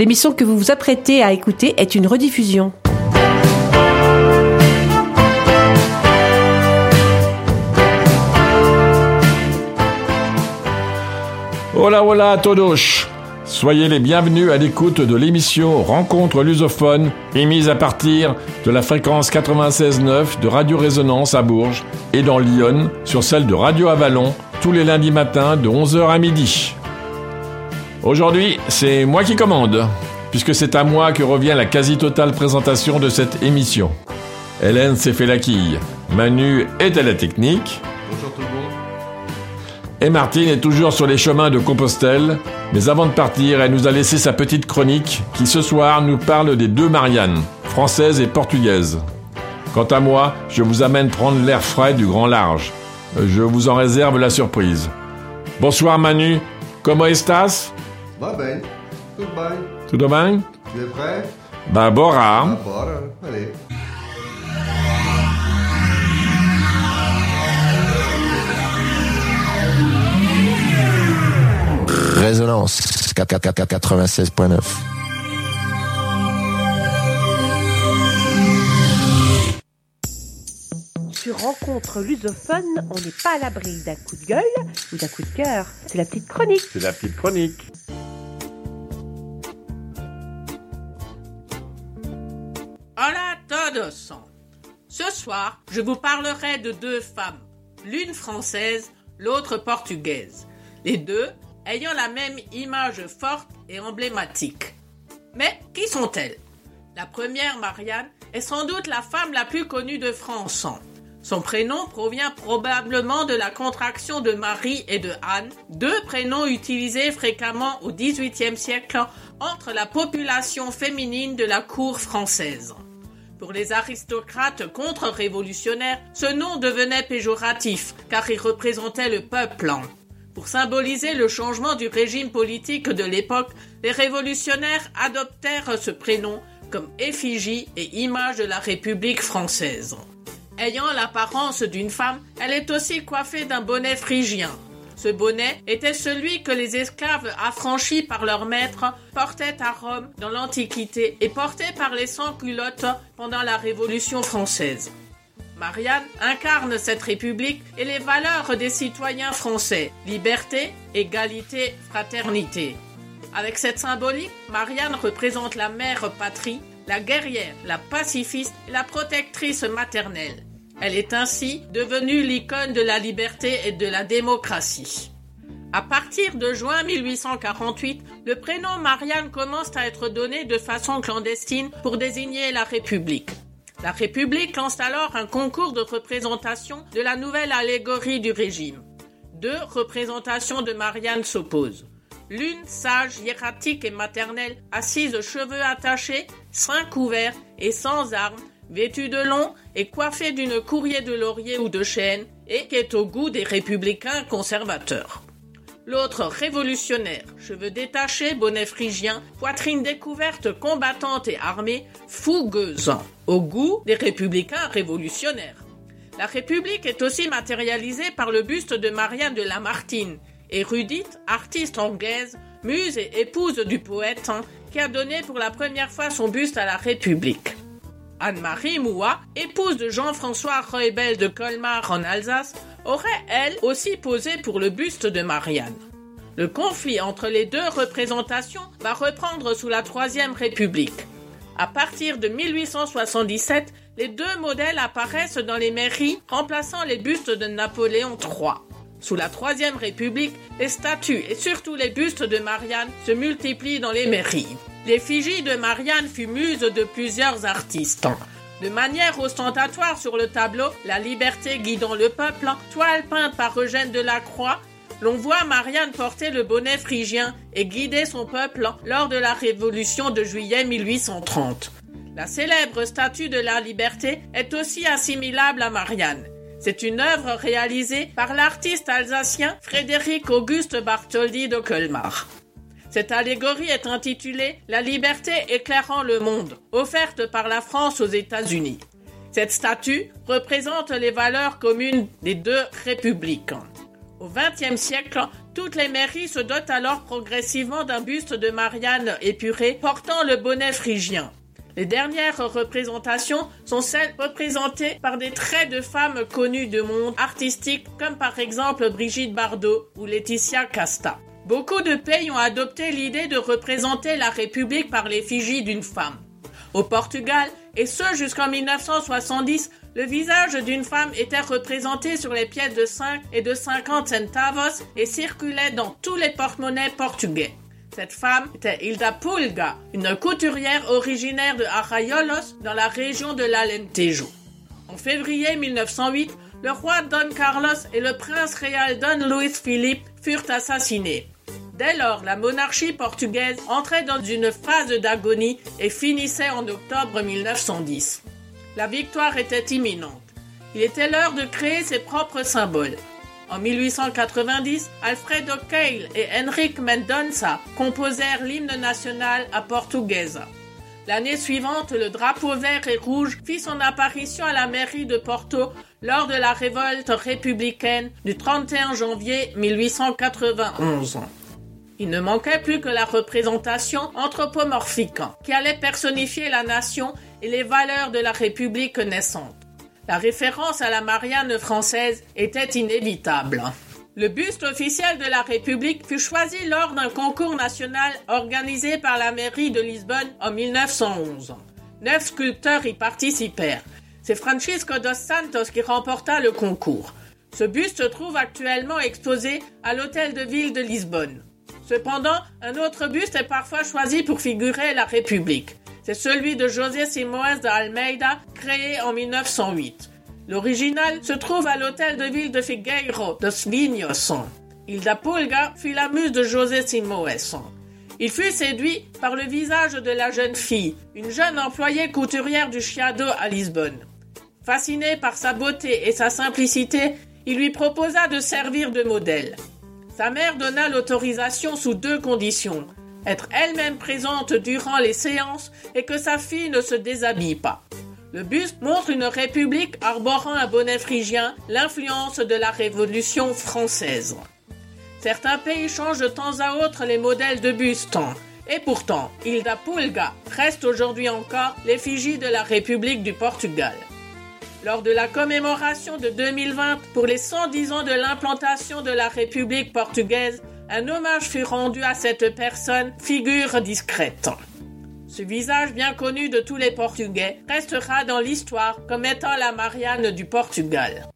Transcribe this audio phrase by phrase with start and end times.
[0.00, 2.72] L'émission que vous vous apprêtez à écouter est une rediffusion.
[11.76, 13.06] Hola hola todos
[13.44, 19.30] Soyez les bienvenus à l'écoute de l'émission Rencontre lusophone, émise à partir de la fréquence
[19.30, 24.72] 96.9 de Radio Résonance à Bourges et dans Lyon sur celle de Radio Avalon tous
[24.72, 26.74] les lundis matins de 11h à midi.
[28.02, 29.86] Aujourd'hui, c'est moi qui commande,
[30.30, 33.90] puisque c'est à moi que revient la quasi-totale présentation de cette émission.
[34.62, 35.78] Hélène s'est fait la quille,
[36.16, 37.82] Manu est à la technique.
[38.10, 38.70] Bonjour tout le monde.
[40.00, 42.38] Et Martine est toujours sur les chemins de Compostelle,
[42.72, 46.16] mais avant de partir, elle nous a laissé sa petite chronique qui ce soir nous
[46.16, 48.98] parle des deux Marianne, française et portugaise.
[49.74, 52.72] Quant à moi, je vous amène prendre l'air frais du grand large.
[53.18, 54.88] Je vous en réserve la surprise.
[55.60, 56.38] Bonsoir Manu,
[56.82, 57.74] comment estás?
[58.20, 58.60] Va bem,
[59.16, 59.88] tudo bem.
[59.88, 60.44] Tudo bem?
[60.74, 61.24] Tu es prêt?
[61.72, 62.42] Bah bora.
[62.42, 63.00] Ah, bora.
[63.22, 63.50] Allez.
[72.16, 74.60] Résonance 96.9.
[81.10, 84.42] Sur Rencontre lusophone, on n'est pas à l'abri d'un coup de gueule
[84.92, 85.64] ou d'un coup de cœur.
[85.86, 86.60] C'est la petite chronique.
[86.70, 87.70] C'est la petite chronique.
[94.88, 97.40] Ce soir, je vous parlerai de deux femmes,
[97.86, 100.46] l'une française, l'autre portugaise,
[100.84, 101.30] les deux
[101.64, 104.74] ayant la même image forte et emblématique.
[105.34, 106.36] Mais qui sont-elles?
[106.94, 110.66] La première, Marianne, est sans doute la femme la plus connue de France.
[111.22, 117.12] Son prénom provient probablement de la contraction de Marie et de Anne, deux prénoms utilisés
[117.12, 119.06] fréquemment au XVIIIe siècle
[119.40, 122.74] entre la population féminine de la cour française.
[123.40, 129.72] Pour les aristocrates contre-révolutionnaires, ce nom devenait péjoratif, car il représentait le peuple.
[130.34, 133.48] Pour symboliser le changement du régime politique de l'époque,
[133.82, 139.96] les révolutionnaires adoptèrent ce prénom comme effigie et image de la République française.
[140.58, 144.50] Ayant l'apparence d'une femme, elle est aussi coiffée d'un bonnet phrygien.
[145.02, 148.84] Ce bonnet était celui que les esclaves affranchis par leur maître
[149.14, 152.84] portaient à Rome dans l'Antiquité et portaient par les sans-culottes
[153.16, 154.92] pendant la Révolution française.
[155.56, 162.76] Marianne incarne cette République et les valeurs des citoyens français, liberté, égalité, fraternité.
[163.34, 169.62] Avec cette symbolique, Marianne représente la mère patrie, la guerrière, la pacifiste et la protectrice
[169.62, 170.44] maternelle.
[170.80, 175.10] Elle est ainsi devenue l'icône de la liberté et de la démocratie.
[175.74, 181.70] À partir de juin 1848, le prénom Marianne commence à être donné de façon clandestine
[181.82, 183.30] pour désigner la République.
[183.82, 188.82] La République lance alors un concours de représentation de la nouvelle allégorie du régime.
[189.34, 191.86] Deux représentations de Marianne s'opposent.
[192.30, 198.36] L'une sage, hiératique et maternelle, assise cheveux attachés, seins couverts et sans armes,
[198.70, 202.94] vêtue de long et coiffée d'une courrier de laurier ou de chêne, et qui est
[202.94, 205.22] au goût des républicains conservateurs.
[205.86, 212.92] L'autre révolutionnaire, cheveux détachés, bonnet phrygien, poitrine découverte, combattante et armée, fougueuse,
[213.26, 215.64] au goût des républicains révolutionnaires.
[216.18, 220.18] La République est aussi matérialisée par le buste de Marianne de Lamartine,
[220.50, 224.30] érudite, artiste anglaise, muse et épouse du poète,
[224.70, 227.56] qui a donné pour la première fois son buste à la République.
[228.20, 232.54] Anne-Marie Moua, épouse de Jean-François Reubel de Colmar en Alsace,
[232.84, 235.74] aurait elle aussi posé pour le buste de Marianne.
[236.36, 241.06] Le conflit entre les deux représentations va reprendre sous la Troisième République.
[241.58, 247.46] À partir de 1877, les deux modèles apparaissent dans les mairies, remplaçant les bustes de
[247.46, 248.52] Napoléon III.
[249.00, 253.92] Sous la Troisième République, les statues et surtout les bustes de Marianne se multiplient dans
[253.92, 254.56] les mairies.
[254.86, 258.08] L'effigie de Marianne fut muse de plusieurs artistes.
[258.62, 263.90] De manière ostentatoire sur le tableau, La liberté guidant le peuple, toile peinte par Eugène
[263.90, 264.60] Delacroix,
[265.00, 270.10] l'on voit Marianne porter le bonnet phrygien et guider son peuple lors de la Révolution
[270.10, 271.72] de juillet 1830.
[272.16, 276.26] La célèbre statue de la liberté est aussi assimilable à Marianne.
[276.58, 282.26] C'est une œuvre réalisée par l'artiste alsacien Frédéric Auguste Bartholdi de Colmar.
[282.90, 288.80] Cette allégorie est intitulée La liberté éclairant le monde, offerte par la France aux États-Unis.
[289.30, 293.54] Cette statue représente les valeurs communes des deux républiques.
[294.18, 295.20] Au XXe siècle,
[295.54, 300.72] toutes les mairies se dotent alors progressivement d'un buste de Marianne épurée portant le bonnet
[300.72, 301.32] phrygien.
[301.76, 307.86] Les dernières représentations sont celles représentées par des traits de femmes connues du monde artistique
[308.00, 311.20] comme par exemple Brigitte Bardot ou Laetitia Casta.
[311.50, 316.16] Beaucoup de pays ont adopté l'idée de représenter la République par l'effigie d'une femme.
[316.74, 322.76] Au Portugal, et ce jusqu'en 1970, le visage d'une femme était représenté sur les pièces
[322.76, 327.52] de 5 et de 50 centavos et circulait dans tous les porte-monnaies portugais.
[327.96, 334.30] Cette femme était Hilda Pulga, une couturière originaire de Arraiolos dans la région de l'Alentejo.
[334.86, 336.30] En février 1908,
[336.62, 341.29] le roi Don Carlos et le prince réal Don Luis Philippe furent assassinés.
[341.80, 348.22] Dès lors, la monarchie portugaise entrait dans une phase d'agonie et finissait en octobre 1910.
[348.76, 350.20] La victoire était imminente.
[350.74, 352.98] Il était l'heure de créer ses propres symboles.
[353.48, 360.46] En 1890, Alfredo Keil et Henrique Mendonça composèrent l'hymne national à Portuguesa.
[361.08, 365.72] L'année suivante, le drapeau vert et rouge fit son apparition à la mairie de Porto
[366.02, 371.20] lors de la révolte républicaine du 31 janvier 1891.
[372.02, 377.12] Il ne manquait plus que la représentation anthropomorphique qui allait personnifier la nation
[377.42, 379.54] et les valeurs de la République naissante.
[380.08, 383.62] La référence à la Marianne française était inévitable.
[384.16, 389.30] Le buste officiel de la République fut choisi lors d'un concours national organisé par la
[389.30, 391.54] mairie de Lisbonne en 1911.
[392.00, 393.84] Neuf sculpteurs y participèrent.
[394.22, 397.12] C'est Francisco dos Santos qui remporta le concours.
[397.54, 401.42] Ce buste se trouve actuellement exposé à l'hôtel de ville de Lisbonne.
[401.90, 405.74] Cependant, un autre buste est parfois choisi pour figurer la République.
[406.04, 410.08] C'est celui de José Simões de Almeida, créé en 1908.
[410.46, 414.32] L'original se trouve à l'hôtel de ville de Figueiro dos Vinhos.
[414.86, 417.58] Hilda Pulga fut la muse de José Simões.
[418.20, 422.80] Il fut séduit par le visage de la jeune fille, une jeune employée couturière du
[422.80, 423.98] Chiado à Lisbonne.
[424.64, 427.16] Fasciné par sa beauté et sa simplicité,
[427.46, 429.56] il lui proposa de servir de modèle.
[430.20, 432.86] Sa mère donna l'autorisation sous deux conditions
[433.24, 437.80] être elle-même présente durant les séances et que sa fille ne se déshabille pas.
[438.34, 444.36] Le buste montre une république arborant un bonnet phrygien, l'influence de la Révolution française.
[445.20, 448.18] Certains pays changent de temps à autre les modèles de buste.
[448.68, 453.94] Et pourtant, Hilda Pulga reste aujourd'hui encore l'effigie de la République du Portugal.
[454.82, 459.92] Lors de la commémoration de 2020 pour les 110 ans de l'implantation de la République
[459.92, 464.48] portugaise, un hommage fut rendu à cette personne, figure discrète.
[465.28, 470.30] Ce visage bien connu de tous les Portugais restera dans l'histoire comme étant la Marianne
[470.30, 471.28] du Portugal.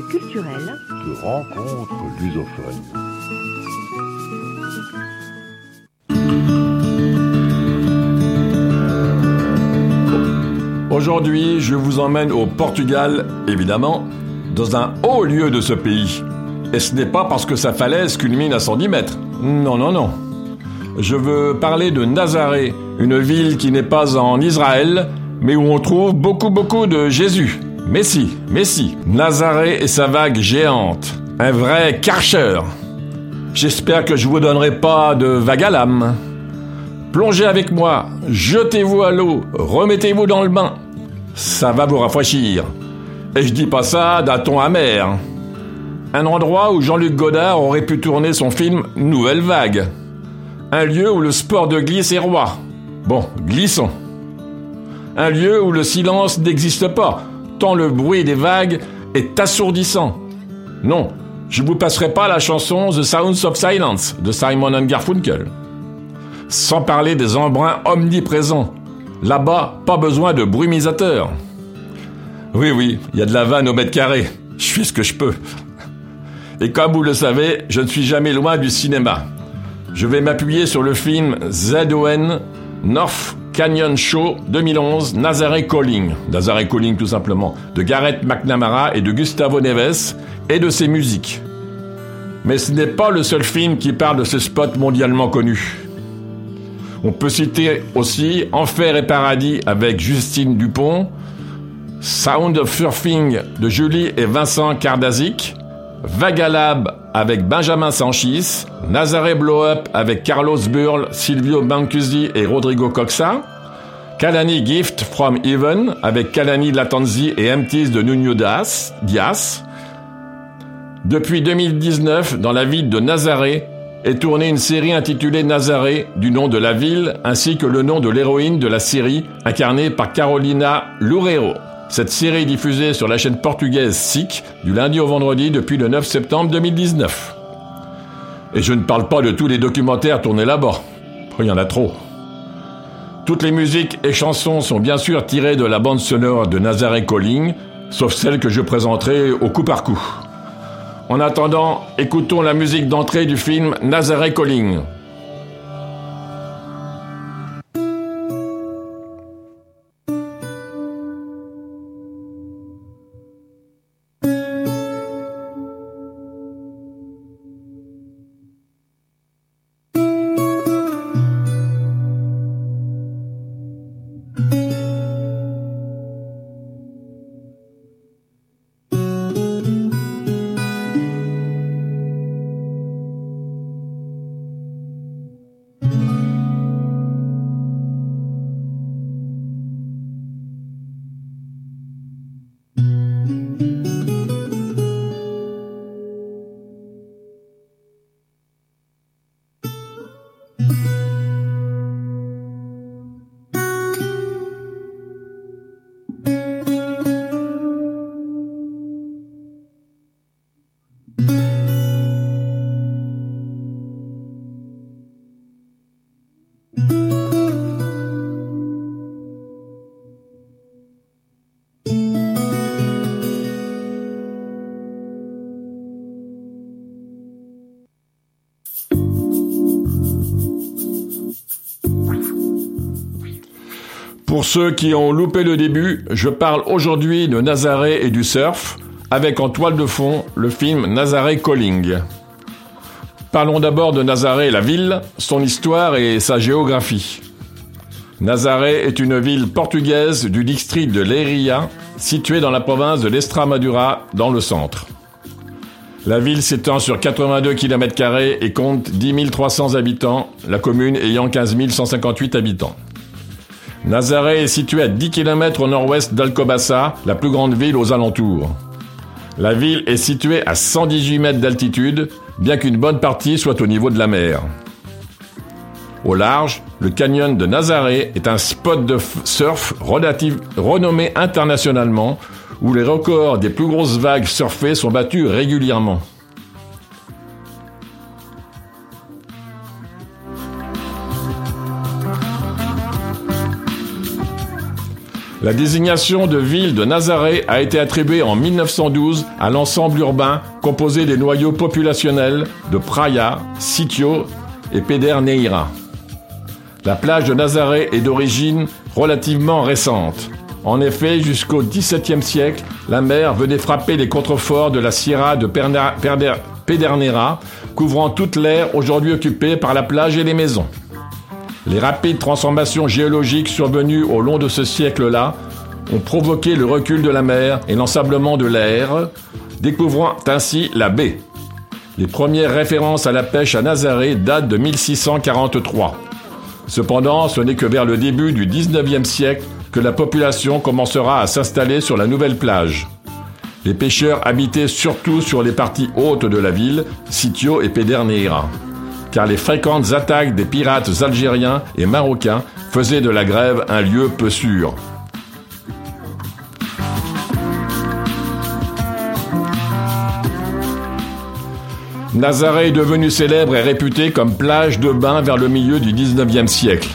[0.00, 0.78] Chronique culturelle.
[1.06, 2.82] de rencontres lusophones.
[10.90, 14.04] Aujourd'hui, je vous emmène au Portugal, évidemment,
[14.54, 16.22] dans un haut lieu de ce pays.
[16.72, 19.18] Et ce n'est pas parce que sa falaise culmine à 110 mètres.
[19.40, 20.10] Non, non, non.
[20.98, 25.08] Je veux parler de Nazaré, une ville qui n'est pas en Israël,
[25.40, 27.60] mais où on trouve beaucoup, beaucoup de Jésus.
[27.90, 28.98] Mais si, mais si.
[29.06, 31.14] Nazaré et sa vague géante.
[31.38, 32.60] Un vrai karcher.
[33.54, 36.14] J'espère que je vous donnerai pas de vague à l'âme.
[37.12, 40.74] Plongez avec moi, jetez-vous à l'eau, remettez-vous dans le bain.
[41.34, 42.64] Ça va vous rafraîchir.
[43.34, 45.16] Et je dis pas ça d'un ton amer.
[46.12, 49.88] Un endroit où Jean-Luc Godard aurait pu tourner son film Nouvelle Vague.
[50.70, 52.58] Un lieu où le sport de glisse est roi.
[53.06, 53.90] Bon, glissons.
[55.16, 57.22] Un lieu où le silence n'existe pas,
[57.58, 58.80] tant le bruit des vagues
[59.14, 60.18] est assourdissant.
[60.82, 61.08] Non,
[61.50, 65.46] je vous passerai pas la chanson The Sounds of Silence de Simon and Garfunkel.
[66.48, 68.74] Sans parler des embruns omniprésents.
[69.22, 71.30] Là-bas, pas besoin de brumisateur.
[72.54, 74.28] Oui, oui, il y a de la vanne au mètre carré.
[74.56, 75.34] Je fais ce que je peux.
[76.60, 79.24] Et comme vous le savez, je ne suis jamais loin du cinéma.
[79.94, 82.40] Je vais m'appuyer sur le film ZON
[82.84, 89.10] North Canyon Show 2011 Nazareth Calling, Nazareth Calling tout simplement, de Gareth McNamara et de
[89.10, 90.14] Gustavo Neves
[90.48, 91.40] et de ses musiques.
[92.44, 95.76] Mais ce n'est pas le seul film qui parle de ce spot mondialement connu.
[97.02, 101.08] On peut citer aussi Enfer et Paradis avec Justine Dupont,
[102.00, 105.56] Sound of Surfing de Julie et Vincent Kardazik,
[106.02, 113.42] Vagalab avec Benjamin Sanchis, Nazaré Blow Up avec Carlos Burl, Silvio Mancusi et Rodrigo Coxa,
[114.18, 119.64] Kalani Gift from Heaven avec Kalani Latanzi et Empties de Nuno Diaz, Diaz.
[121.04, 123.64] Depuis 2019, dans la ville de Nazaré,
[124.04, 127.98] est tournée une série intitulée Nazaré, du nom de la ville, ainsi que le nom
[127.98, 131.54] de l'héroïne de la série, incarnée par Carolina Loureiro.
[131.88, 135.88] Cette série est diffusée sur la chaîne portugaise SIC du lundi au vendredi depuis le
[135.88, 137.36] 9 septembre 2019.
[138.54, 140.82] Et je ne parle pas de tous les documentaires tournés là-bas.
[141.38, 141.94] Il y en a trop.
[143.24, 147.06] Toutes les musiques et chansons sont bien sûr tirées de la bande sonore de Nazaré
[147.06, 147.54] Calling,
[147.90, 150.00] sauf celle que je présenterai au coup par coup.
[151.08, 154.80] En attendant, écoutons la musique d'entrée du film Nazaré Calling.
[234.48, 238.78] Ceux qui ont loupé le début, je parle aujourd'hui de Nazaré et du surf,
[239.10, 241.98] avec en toile de fond le film Nazaré Calling.
[243.30, 247.20] Parlons d'abord de Nazaré, la ville, son histoire et sa géographie.
[248.22, 254.06] Nazaré est une ville portugaise du district de Leiria, située dans la province de l'Estremadura,
[254.14, 254.86] dans le centre.
[256.06, 261.54] La ville s'étend sur 82 km et compte 10 300 habitants, la commune ayant 15
[261.68, 262.76] 158 habitants.
[263.84, 268.50] Nazaré est située à 10 km au nord-ouest d'Alcobaça, la plus grande ville aux alentours.
[269.38, 273.90] La ville est située à 118 mètres d'altitude, bien qu'une bonne partie soit au niveau
[273.90, 274.42] de la mer.
[276.04, 282.18] Au large, le canyon de Nazaré est un spot de surf renommé internationalement
[282.60, 286.00] où les records des plus grosses vagues surfées sont battus régulièrement.
[295.40, 301.06] La désignation de ville de Nazaré a été attribuée en 1912 à l'ensemble urbain composé
[301.06, 304.26] des noyaux populationnels de Praia, Sitio
[304.72, 305.68] et Pederneira.
[306.84, 308.66] La plage de Nazaré est d'origine
[308.96, 310.28] relativement récente.
[310.64, 315.46] En effet, jusqu'au XVIIe siècle, la mer venait frapper les contreforts de la Sierra de
[315.46, 315.94] Perna-
[316.66, 317.40] Pedernera,
[317.76, 320.66] couvrant toute l'aire aujourd'hui occupée par la plage et les maisons.
[321.70, 325.34] Les rapides transformations géologiques survenues au long de ce siècle-là
[325.92, 329.08] ont provoqué le recul de la mer et l'ensablement de l'air,
[329.60, 331.18] découvrant ainsi la baie.
[331.98, 335.98] Les premières références à la pêche à Nazaré datent de 1643.
[336.68, 341.26] Cependant, ce n'est que vers le début du 19e siècle que la population commencera à
[341.26, 342.88] s'installer sur la nouvelle plage.
[343.66, 348.48] Les pêcheurs habitaient surtout sur les parties hautes de la ville, Sitio et Pederneira,
[349.18, 354.08] car les fréquentes attaques des pirates algériens et marocains faisaient de la grève un lieu
[354.16, 354.76] peu sûr.
[362.14, 366.46] Nazaré est devenu célèbre et réputé comme plage de bain vers le milieu du 19e
[366.46, 366.88] siècle.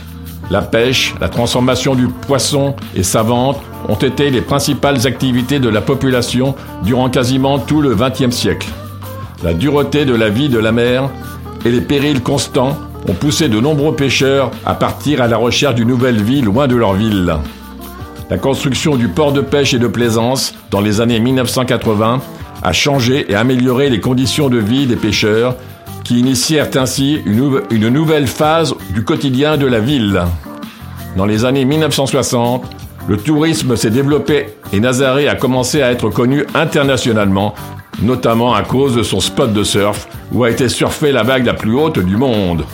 [0.49, 3.59] La pêche, la transformation du poisson et sa vente
[3.89, 8.69] ont été les principales activités de la population durant quasiment tout le XXe siècle.
[9.43, 11.09] La dureté de la vie de la mer
[11.65, 15.87] et les périls constants ont poussé de nombreux pêcheurs à partir à la recherche d'une
[15.89, 17.35] nouvelle vie loin de leur ville.
[18.29, 22.21] La construction du port de pêche et de plaisance dans les années 1980
[22.63, 25.55] a changé et amélioré les conditions de vie des pêcheurs
[26.03, 30.21] qui initièrent ainsi une, nouve- une nouvelle phase du quotidien de la ville.
[31.17, 32.63] Dans les années 1960,
[33.07, 37.53] le tourisme s'est développé et Nazaré a commencé à être connu internationalement,
[38.01, 41.53] notamment à cause de son spot de surf où a été surfée la vague la
[41.53, 42.65] plus haute du monde.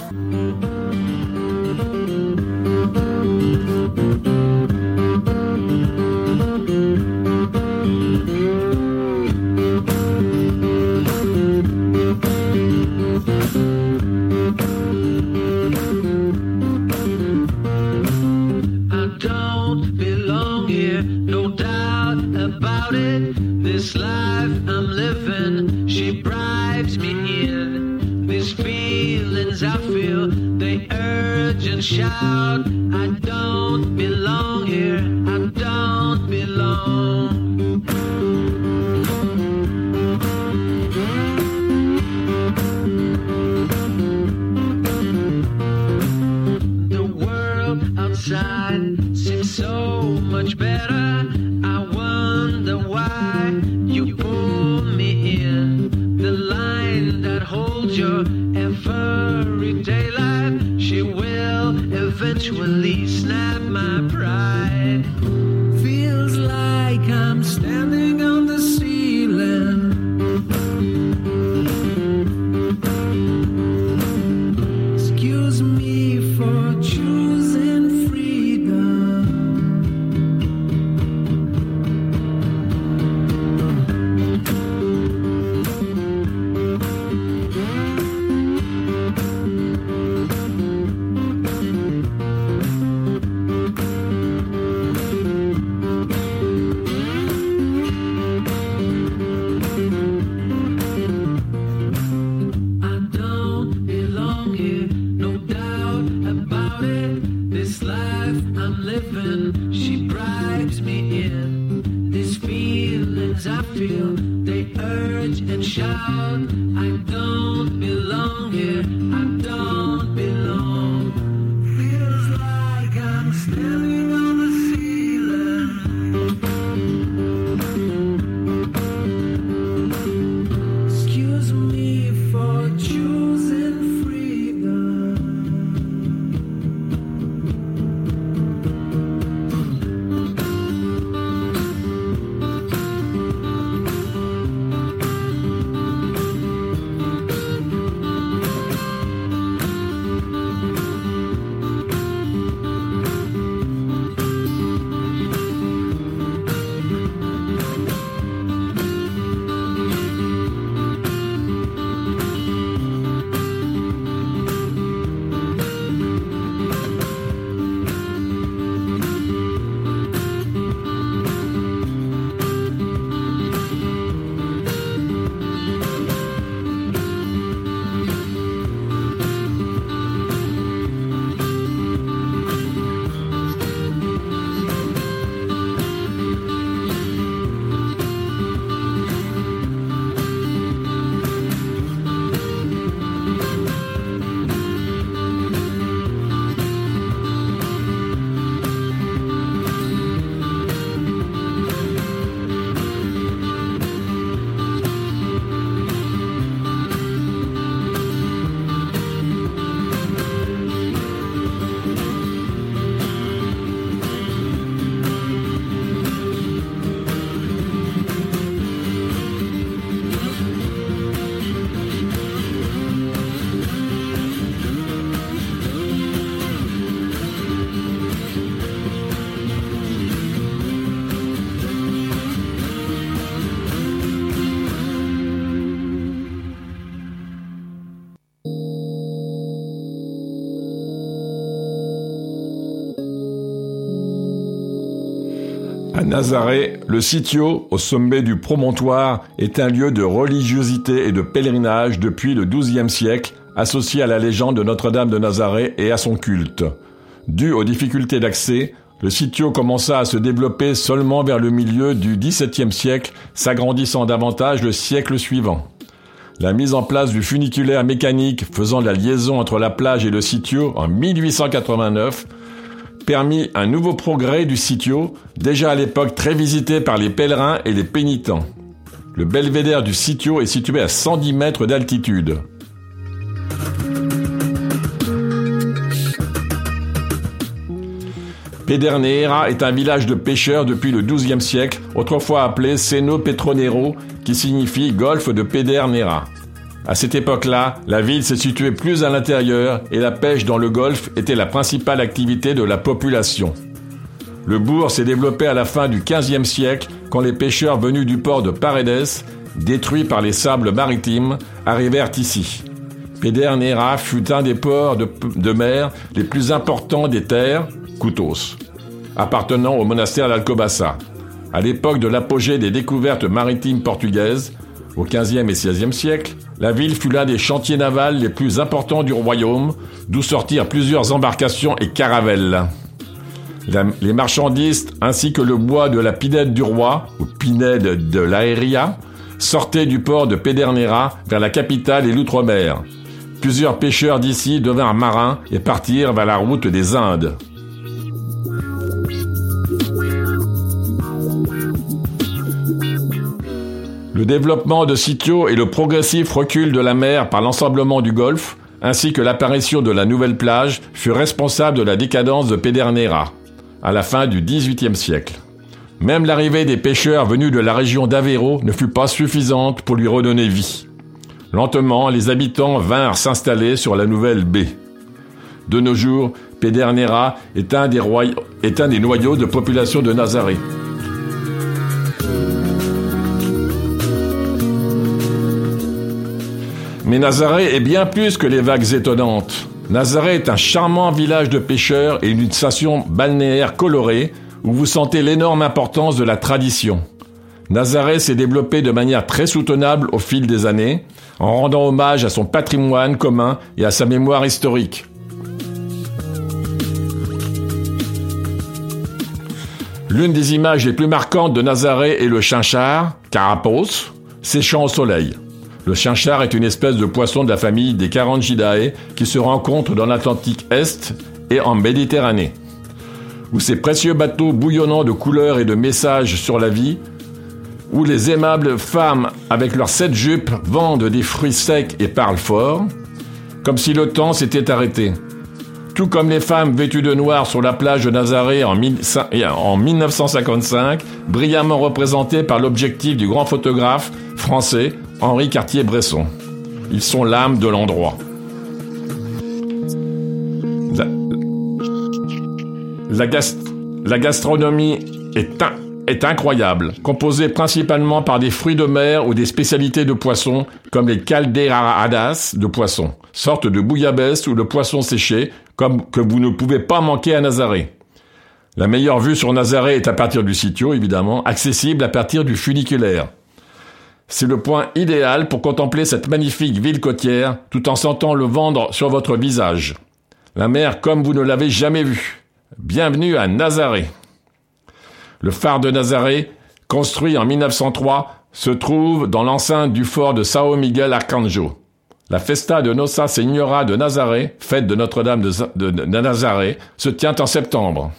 [54.06, 56.18] You pull me in.
[56.18, 58.24] The line that holds your
[246.10, 252.00] Nazareth, le sitio, au sommet du promontoire, est un lieu de religiosité et de pèlerinage
[252.00, 256.16] depuis le XIIe siècle, associé à la légende de Notre-Dame de Nazareth et à son
[256.16, 256.64] culte.
[257.28, 262.18] Dû aux difficultés d'accès, le sitio commença à se développer seulement vers le milieu du
[262.18, 265.68] XVIIe siècle, s'agrandissant davantage le siècle suivant.
[266.40, 270.22] La mise en place du funiculaire mécanique faisant la liaison entre la plage et le
[270.22, 272.26] sitio en 1889
[273.10, 277.72] permit un nouveau progrès du sitio, déjà à l'époque très visité par les pèlerins et
[277.72, 278.46] les pénitents.
[279.16, 282.38] Le belvédère du sitio est situé à 110 mètres d'altitude.
[288.68, 294.36] Pedernera est un village de pêcheurs depuis le XIIe siècle, autrefois appelé Seno Petronero, qui
[294.36, 296.26] signifie golfe de Pedernera.
[296.90, 300.72] À cette époque-là, la ville s'est située plus à l'intérieur et la pêche dans le
[300.72, 303.54] golfe était la principale activité de la population.
[304.48, 308.18] Le bourg s'est développé à la fin du XVe siècle quand les pêcheurs venus du
[308.18, 309.24] port de Paredes,
[309.56, 312.64] détruits par les sables maritimes, arrivèrent ici.
[313.22, 317.68] Pedernera fut un des ports de, mer les plus importants des terres,
[318.00, 318.58] Coutos,
[319.16, 320.98] appartenant au monastère d'Alcobaça.
[321.54, 324.54] À l'époque de l'apogée des découvertes maritimes portugaises,
[325.00, 329.04] au XVe et XVIe siècle, la ville fut l'un des chantiers navals les plus importants
[329.04, 329.74] du royaume,
[330.10, 332.66] d'où sortirent plusieurs embarcations et caravelles.
[334.02, 338.98] Les marchandises ainsi que le bois de la pinède du roi, ou pinède de l'Aéria,
[339.38, 342.84] sortaient du port de Pedernera vers la capitale et l'outre-mer.
[343.40, 347.38] Plusieurs pêcheurs d'ici devinrent marins et partirent vers la route des Indes.
[354.20, 358.58] Le développement de Sitio et le progressif recul de la mer par l'ensemblement du golfe,
[358.82, 363.32] ainsi que l'apparition de la nouvelle plage, furent responsables de la décadence de Pedernera,
[363.82, 365.40] à la fin du XVIIIe siècle.
[366.02, 370.10] Même l'arrivée des pêcheurs venus de la région d'Aveiro ne fut pas suffisante pour lui
[370.10, 370.86] redonner vie.
[371.54, 374.76] Lentement, les habitants vinrent s'installer sur la nouvelle baie.
[375.70, 378.02] De nos jours, Pedernera est un des,
[378.64, 380.79] est un des noyaux de population de Nazareth.
[387.10, 389.68] Mais Nazareth est bien plus que les vagues étonnantes.
[389.90, 394.32] Nazareth est un charmant village de pêcheurs et une station balnéaire colorée
[394.64, 397.02] où vous sentez l'énorme importance de la tradition.
[397.72, 401.04] Nazareth s'est développé de manière très soutenable au fil des années,
[401.40, 405.06] en rendant hommage à son patrimoine commun et à sa mémoire historique.
[410.12, 414.12] L'une des images les plus marquantes de Nazareth est le chinchard, Carapos,
[414.44, 415.34] séchant au soleil.
[415.86, 419.96] Le chinchard est une espèce de poisson de la famille des Carangidae qui se rencontre
[419.96, 421.14] dans l'Atlantique Est
[421.50, 422.54] et en Méditerranée.
[423.54, 426.98] Où ces précieux bateaux bouillonnants de couleurs et de messages sur la vie,
[427.92, 432.86] où les aimables femmes avec leurs sept jupes vendent des fruits secs et parlent fort,
[433.64, 435.14] comme si le temps s'était arrêté.
[435.96, 438.12] Tout comme les femmes vêtues de noir sur la plage de
[438.76, 439.00] mille-
[439.58, 446.26] en 1955, brillamment représentées par l'objectif du grand photographe français Henri Cartier-Bresson.
[446.92, 448.18] Ils sont l'âme de l'endroit.
[450.96, 451.06] La,
[453.12, 453.56] la gas-
[454.06, 455.00] la gastronomie
[455.36, 455.74] est, in-
[456.08, 461.08] est incroyable, composée principalement par des fruits de mer ou des spécialités de poissons, comme
[461.10, 466.80] les caldeiradas de poissons, sorte de bouillabaisse ou de poisson séché, que vous ne pouvez
[466.80, 467.94] pas manquer à Nazareth.
[468.78, 472.56] La meilleure vue sur Nazareth est à partir du sitio, évidemment, accessible à partir du
[472.56, 473.30] funiculaire.
[474.32, 478.94] C'est le point idéal pour contempler cette magnifique ville côtière tout en sentant le vendre
[478.94, 479.96] sur votre visage.
[480.56, 482.44] La mer comme vous ne l'avez jamais vue.
[482.78, 484.12] Bienvenue à Nazareth.
[485.42, 486.52] Le phare de Nazareth,
[486.88, 491.78] construit en 1903, se trouve dans l'enceinte du fort de Sao Miguel Arcanjo.
[492.30, 497.10] La festa de Nossa Senhora de Nazareth, fête de Notre-Dame de, de- de Nazareth, se
[497.10, 498.12] tient en septembre.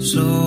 [0.00, 0.39] So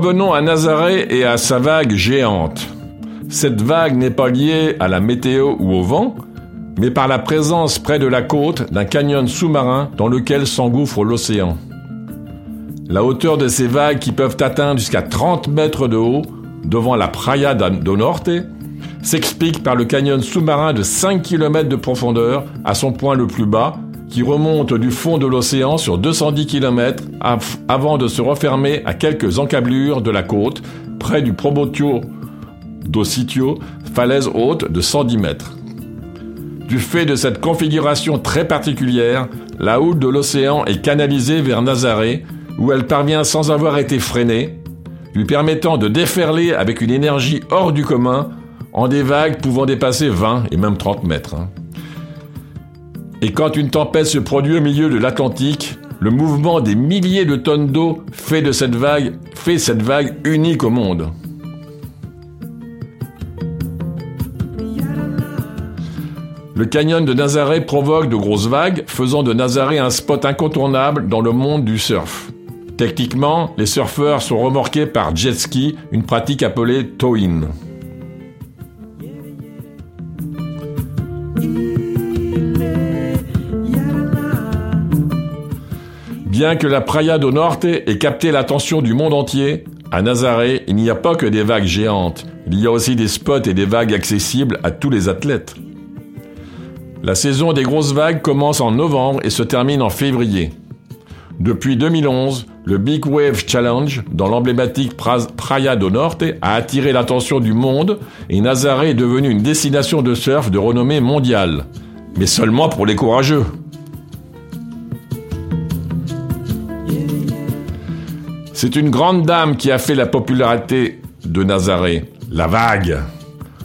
[0.00, 2.66] revenons à Nazaré et à sa vague géante.
[3.28, 6.14] Cette vague n'est pas liée à la météo ou au vent,
[6.78, 11.58] mais par la présence près de la côte d'un canyon sous-marin dans lequel s'engouffre l'océan.
[12.88, 16.22] La hauteur de ces vagues qui peuvent atteindre jusqu'à 30 mètres de haut
[16.64, 18.30] devant la Praia do Norte
[19.02, 23.46] s'explique par le canyon sous-marin de 5 km de profondeur à son point le plus
[23.46, 23.76] bas
[24.10, 27.04] qui remonte du fond de l'océan sur 210 km
[27.68, 30.62] avant de se refermer à quelques encablures de la côte
[30.98, 32.00] près du Probotio
[32.86, 33.58] do Sitio,
[33.94, 35.56] falaise haute de 110 mètres.
[36.68, 42.24] Du fait de cette configuration très particulière, la houle de l'océan est canalisée vers Nazaré,
[42.58, 44.58] où elle parvient sans avoir été freinée,
[45.14, 48.30] lui permettant de déferler avec une énergie hors du commun
[48.72, 51.36] en des vagues pouvant dépasser 20 et même 30 mètres.
[53.22, 57.36] Et quand une tempête se produit au milieu de l'Atlantique, le mouvement des milliers de
[57.36, 61.10] tonnes d'eau fait de cette vague, fait cette vague unique au monde.
[66.54, 71.20] Le canyon de Nazaré provoque de grosses vagues, faisant de Nazaré un spot incontournable dans
[71.20, 72.30] le monde du surf.
[72.78, 77.44] Techniquement, les surfeurs sont remorqués par jet ski, une pratique appelée towing.
[86.40, 90.74] Bien que la Praia do Norte ait capté l'attention du monde entier, à Nazaré, il
[90.76, 93.66] n'y a pas que des vagues géantes, il y a aussi des spots et des
[93.66, 95.54] vagues accessibles à tous les athlètes.
[97.02, 100.48] La saison des grosses vagues commence en novembre et se termine en février.
[101.38, 107.38] Depuis 2011, le Big Wave Challenge, dans l'emblématique Pra- Praia do Norte, a attiré l'attention
[107.40, 107.98] du monde
[108.30, 111.66] et Nazaré est devenu une destination de surf de renommée mondiale.
[112.18, 113.44] Mais seulement pour les courageux.
[118.62, 122.98] C'est une grande dame qui a fait la popularité de Nazaré, la vague.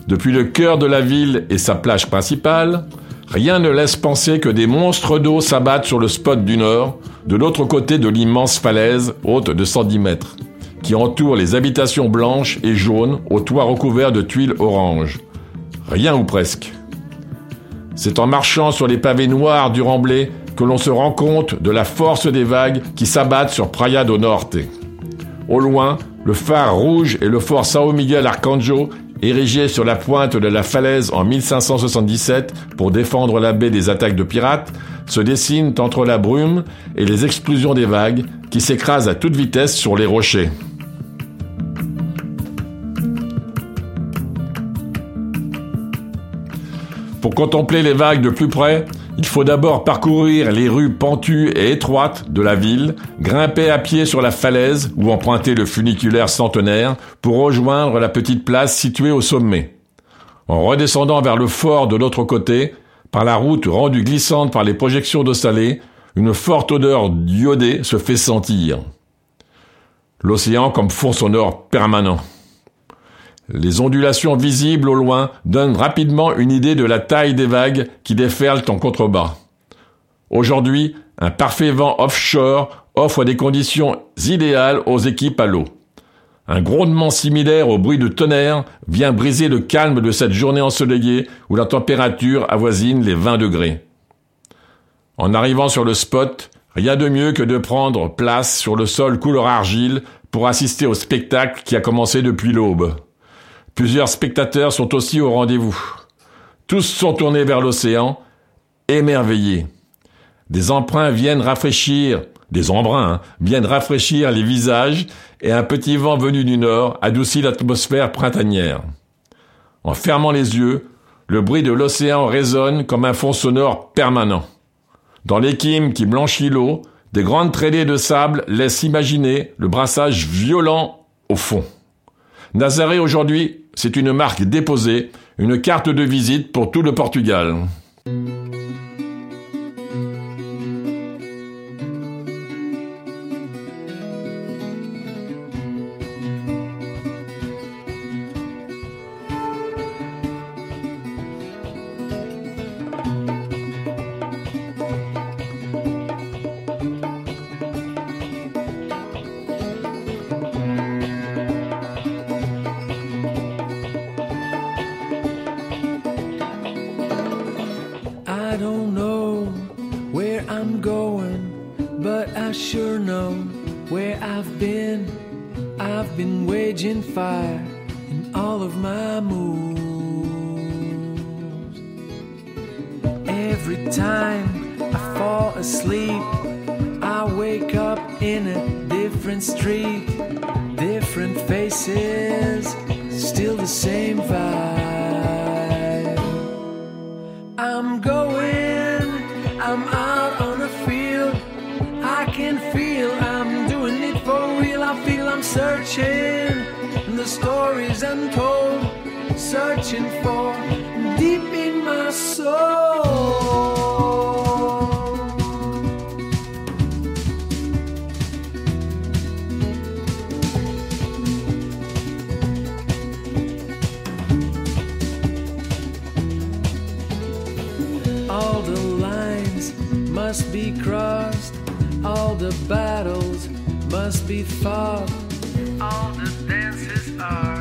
[0.08, 2.86] Depuis le cœur de la ville et sa plage principale,
[3.28, 7.36] rien ne laisse penser que des monstres d'eau s'abattent sur le spot du nord, de
[7.36, 10.38] l'autre côté de l'immense falaise haute de 110 mètres,
[10.82, 15.20] qui entoure les habitations blanches et jaunes aux toits recouverts de tuiles oranges.
[15.90, 16.72] Rien ou presque.
[17.96, 21.70] C'est en marchant sur les pavés noirs du Remblai que l'on se rend compte de
[21.70, 24.60] la force des vagues qui s'abattent sur Praia do Norte.
[25.48, 28.90] Au loin, le phare rouge et le fort São Miguel Arcanjo,
[29.22, 34.16] érigés sur la pointe de la falaise en 1577 pour défendre la baie des attaques
[34.16, 34.74] de pirates,
[35.06, 36.64] se dessinent entre la brume
[36.96, 40.50] et les explosions des vagues qui s'écrasent à toute vitesse sur les rochers.
[47.22, 48.86] Pour contempler les vagues de plus près,
[49.18, 54.06] il faut d'abord parcourir les rues pentues et étroites de la ville, grimper à pied
[54.06, 59.22] sur la falaise ou emprunter le funiculaire centenaire pour rejoindre la petite place située au
[59.22, 59.76] sommet.
[60.48, 62.74] En redescendant vers le fort de l'autre côté,
[63.12, 65.82] par la route rendue glissante par les projections d'eau salée,
[66.16, 68.80] une forte odeur iodée se fait sentir.
[70.22, 72.20] L'océan comme fond sonore permanent.
[73.50, 78.16] Les ondulations visibles au loin donnent rapidement une idée de la taille des vagues qui
[78.16, 79.36] déferlent en contrebas.
[80.30, 85.66] Aujourd'hui, un parfait vent offshore offre des conditions idéales aux équipes à l'eau.
[86.48, 91.28] Un grondement similaire au bruit de tonnerre vient briser le calme de cette journée ensoleillée
[91.50, 93.86] où la température avoisine les 20 degrés.
[95.18, 99.20] En arrivant sur le spot, rien de mieux que de prendre place sur le sol
[99.20, 102.96] couleur argile pour assister au spectacle qui a commencé depuis l'aube.
[103.76, 105.78] Plusieurs spectateurs sont aussi au rendez-vous.
[106.66, 108.18] Tous sont tournés vers l'océan,
[108.88, 109.68] émerveillés.
[110.50, 115.08] Des emprunts viennent rafraîchir, des embruns hein, viennent rafraîchir les visages
[115.42, 118.82] et un petit vent venu du nord adoucit l'atmosphère printanière.
[119.84, 120.88] En fermant les yeux,
[121.28, 124.46] le bruit de l'océan résonne comme un fond sonore permanent.
[125.26, 131.06] Dans l'équime qui blanchit l'eau, des grandes traînées de sable laissent imaginer le brassage violent
[131.28, 131.66] au fond.
[132.56, 137.54] Nazaré aujourd'hui c'est une marque déposée, une carte de visite pour tout le Portugal.
[233.96, 235.10] Must be fought.
[235.80, 237.55] All the dances are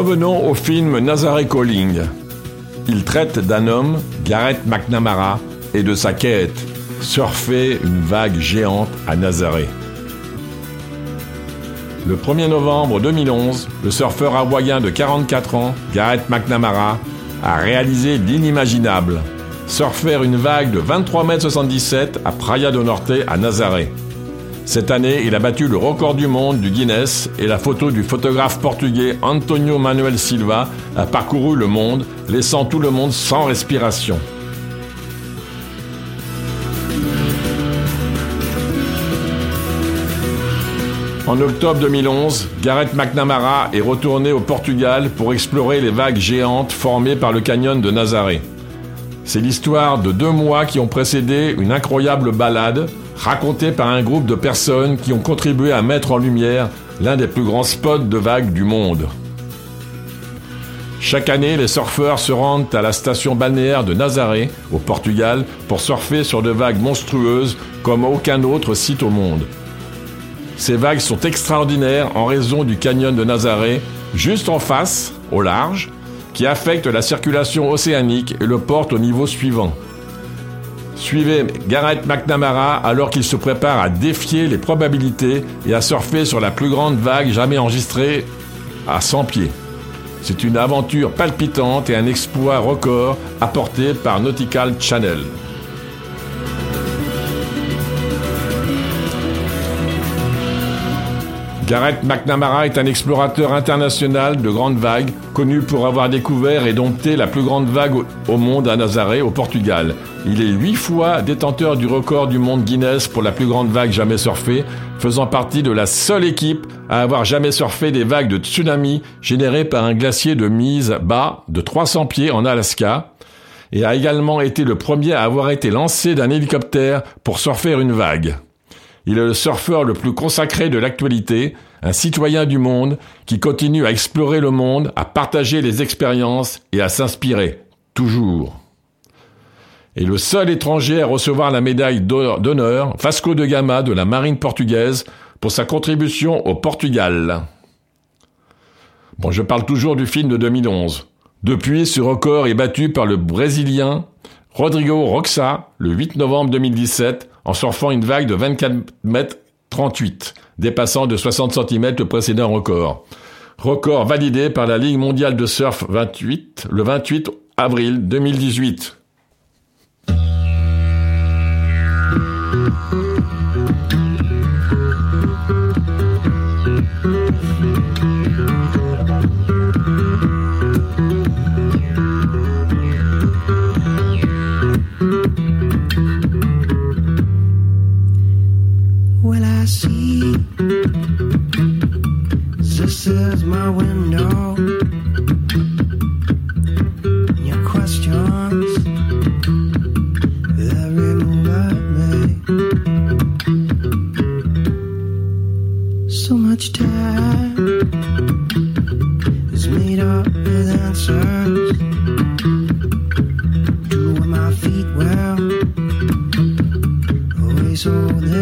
[0.00, 2.00] revenons au film Nazareth Calling.
[2.88, 5.38] Il traite d'un homme, Gareth McNamara,
[5.74, 6.58] et de sa quête,
[7.02, 9.68] surfer une vague géante à Nazareth.
[12.06, 16.98] Le 1er novembre 2011, le surfeur hawaïen de 44 ans, Gareth McNamara,
[17.44, 19.20] a réalisé l'inimaginable.
[19.66, 23.92] Surfer une vague de 23,77 m à Praia do Norte à Nazaré.
[24.70, 28.04] Cette année, il a battu le record du monde du Guinness et la photo du
[28.04, 34.16] photographe portugais Antonio Manuel Silva a parcouru le monde, laissant tout le monde sans respiration.
[41.26, 47.16] En octobre 2011, Gareth McNamara est retourné au Portugal pour explorer les vagues géantes formées
[47.16, 48.40] par le canyon de Nazaré.
[49.24, 52.88] C'est l'histoire de deux mois qui ont précédé une incroyable balade
[53.20, 56.70] racontée par un groupe de personnes qui ont contribué à mettre en lumière
[57.02, 59.08] l'un des plus grands spots de vagues du monde.
[61.00, 65.80] Chaque année, les surfeurs se rendent à la station balnéaire de Nazaré, au Portugal, pour
[65.80, 69.42] surfer sur de vagues monstrueuses comme aucun autre site au monde.
[70.56, 73.80] Ces vagues sont extraordinaires en raison du canyon de Nazaré,
[74.14, 75.90] juste en face, au large,
[76.32, 79.74] qui affecte la circulation océanique et le porte au niveau suivant.
[81.00, 86.40] Suivez Gareth McNamara alors qu'il se prépare à défier les probabilités et à surfer sur
[86.40, 88.26] la plus grande vague jamais enregistrée
[88.86, 89.50] à 100 pieds.
[90.20, 95.20] C'est une aventure palpitante et un exploit record apporté par Nautical Channel.
[101.70, 107.14] Gareth McNamara est un explorateur international de grandes vagues, connu pour avoir découvert et dompté
[107.14, 109.94] la plus grande vague au- au monde à Nazaré, au Portugal.
[110.26, 113.92] Il est huit fois détenteur du record du monde Guinness pour la plus grande vague
[113.92, 114.64] jamais surfée,
[114.98, 119.64] faisant partie de la seule équipe à avoir jamais surfé des vagues de tsunami générées
[119.64, 123.12] par un glacier de mise bas de 300 pieds en Alaska,
[123.70, 127.92] et a également été le premier à avoir été lancé d'un hélicoptère pour surfer une
[127.92, 128.34] vague.
[129.06, 133.86] Il est le surfeur le plus consacré de l'actualité, un citoyen du monde qui continue
[133.86, 137.62] à explorer le monde, à partager les expériences et à s'inspirer,
[137.94, 138.60] toujours.
[139.96, 144.38] Et le seul étranger à recevoir la médaille d'honneur- Vasco de Gama de la marine
[144.38, 145.04] portugaise,
[145.40, 147.42] pour sa contribution au Portugal.
[149.18, 151.08] Bon, je parle toujours du film de 2011.
[151.42, 154.04] Depuis, ce record est battu par le Brésilien
[154.52, 158.74] Rodrigo Roxa le 8 novembre 2017 en surfant une vague de 24
[159.04, 159.36] mètres
[159.70, 163.04] 38, dépassant de 60 cm le précédent record.
[163.58, 168.96] Record validé par la Ligue mondiale de surf 28 le 28 avril 2018.